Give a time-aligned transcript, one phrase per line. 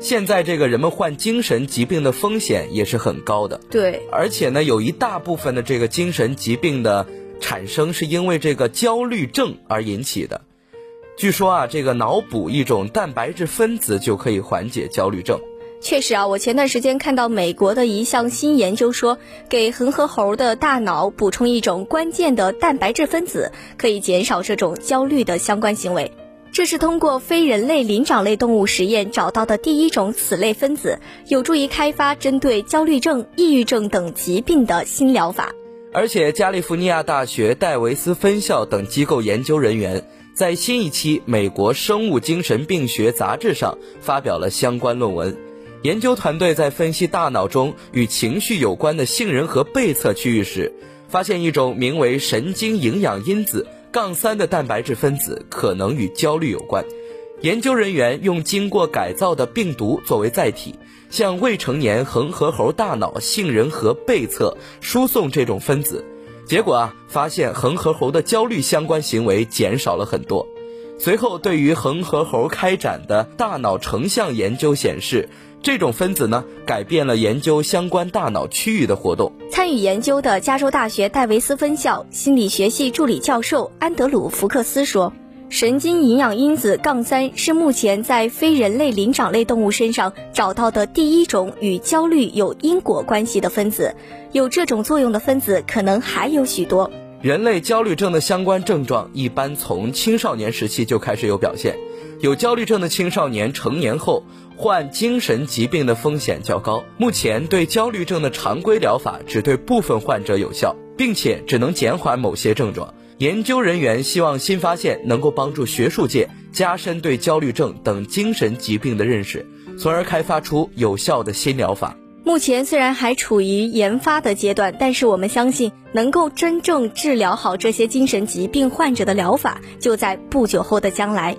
[0.00, 7.06] 现在这个人们患精神疾病的风险也是很高的，对，而且呢，有一大部分的这个精神疾病的
[7.40, 10.42] 产生是因为这个焦虑症而引起的。
[11.16, 15.40] 据说啊，这个脑补一种蛋白质分子就可以缓解焦虑症。
[15.80, 26.10] 确实啊，我前段时间看到美国的一项新研究说，给恒河猴的大脑补充一种关键的蛋白质分子，可以减少这种焦虑的相关行为。
[26.54, 35.50] 这是通过非人类灵长类动物实验找到的第一种此类分子，有助于开发针对焦虑症、抑郁症等疾病的新疗法。
[35.92, 45.36] 而且，加利福尼亚大学戴维斯分校等机构研究人员在新一期《美国生物精神病学杂志》上发表了相关论文。
[45.82, 50.72] 研究团队在分析大脑中与情绪有关的杏仁核背侧区域时，
[51.08, 53.66] 发现一种名为神经营养因子。
[53.94, 56.84] 杠三的蛋白质分子可能与焦虑有关。
[57.42, 60.74] 研究人员用经过改造的病毒作为载体，
[61.10, 66.04] 向未成年恒河猴大脑杏仁核背侧输送这种分子，
[66.44, 70.44] 结果啊，发现恒河猴的焦虑相关行为减少了很多。
[70.98, 75.28] 随后，对于恒河猴开展的大脑成像研究显示。
[75.62, 79.32] 这种分子呢，改变了研究相关大脑区域的活动。
[79.54, 85.12] 参与研究的加州大学戴维斯分校心理学系助理教授安德鲁·福克斯说
[85.48, 93.94] ：“神经营养因子杠三是目前在非人类灵长类动物身上找到的第一种与焦虑有因果关系的分子。
[94.32, 96.90] 有这种作用的分子可能还有许多。
[97.22, 101.76] 人类焦虑症的相关症状一般从青少年时期就开始有表现。
[102.24, 104.24] 有焦虑症的青少年成年后。”
[104.56, 106.84] 患精神疾病的风险较高。
[106.96, 112.94] 目前对焦虑症的常规疗法只对部分患者有效，并且只能减缓某些症状。
[113.18, 119.44] 研究人员希望新发现能够帮助学术界加深对焦虑症等精神疾病的认识，
[119.76, 121.96] 从而开发出有效的新疗法。
[122.22, 131.36] 目前虽然还处于研发的阶段，但是我们相信能够真正治疗好这些精神疾病患者的疗法就在不久后的将来。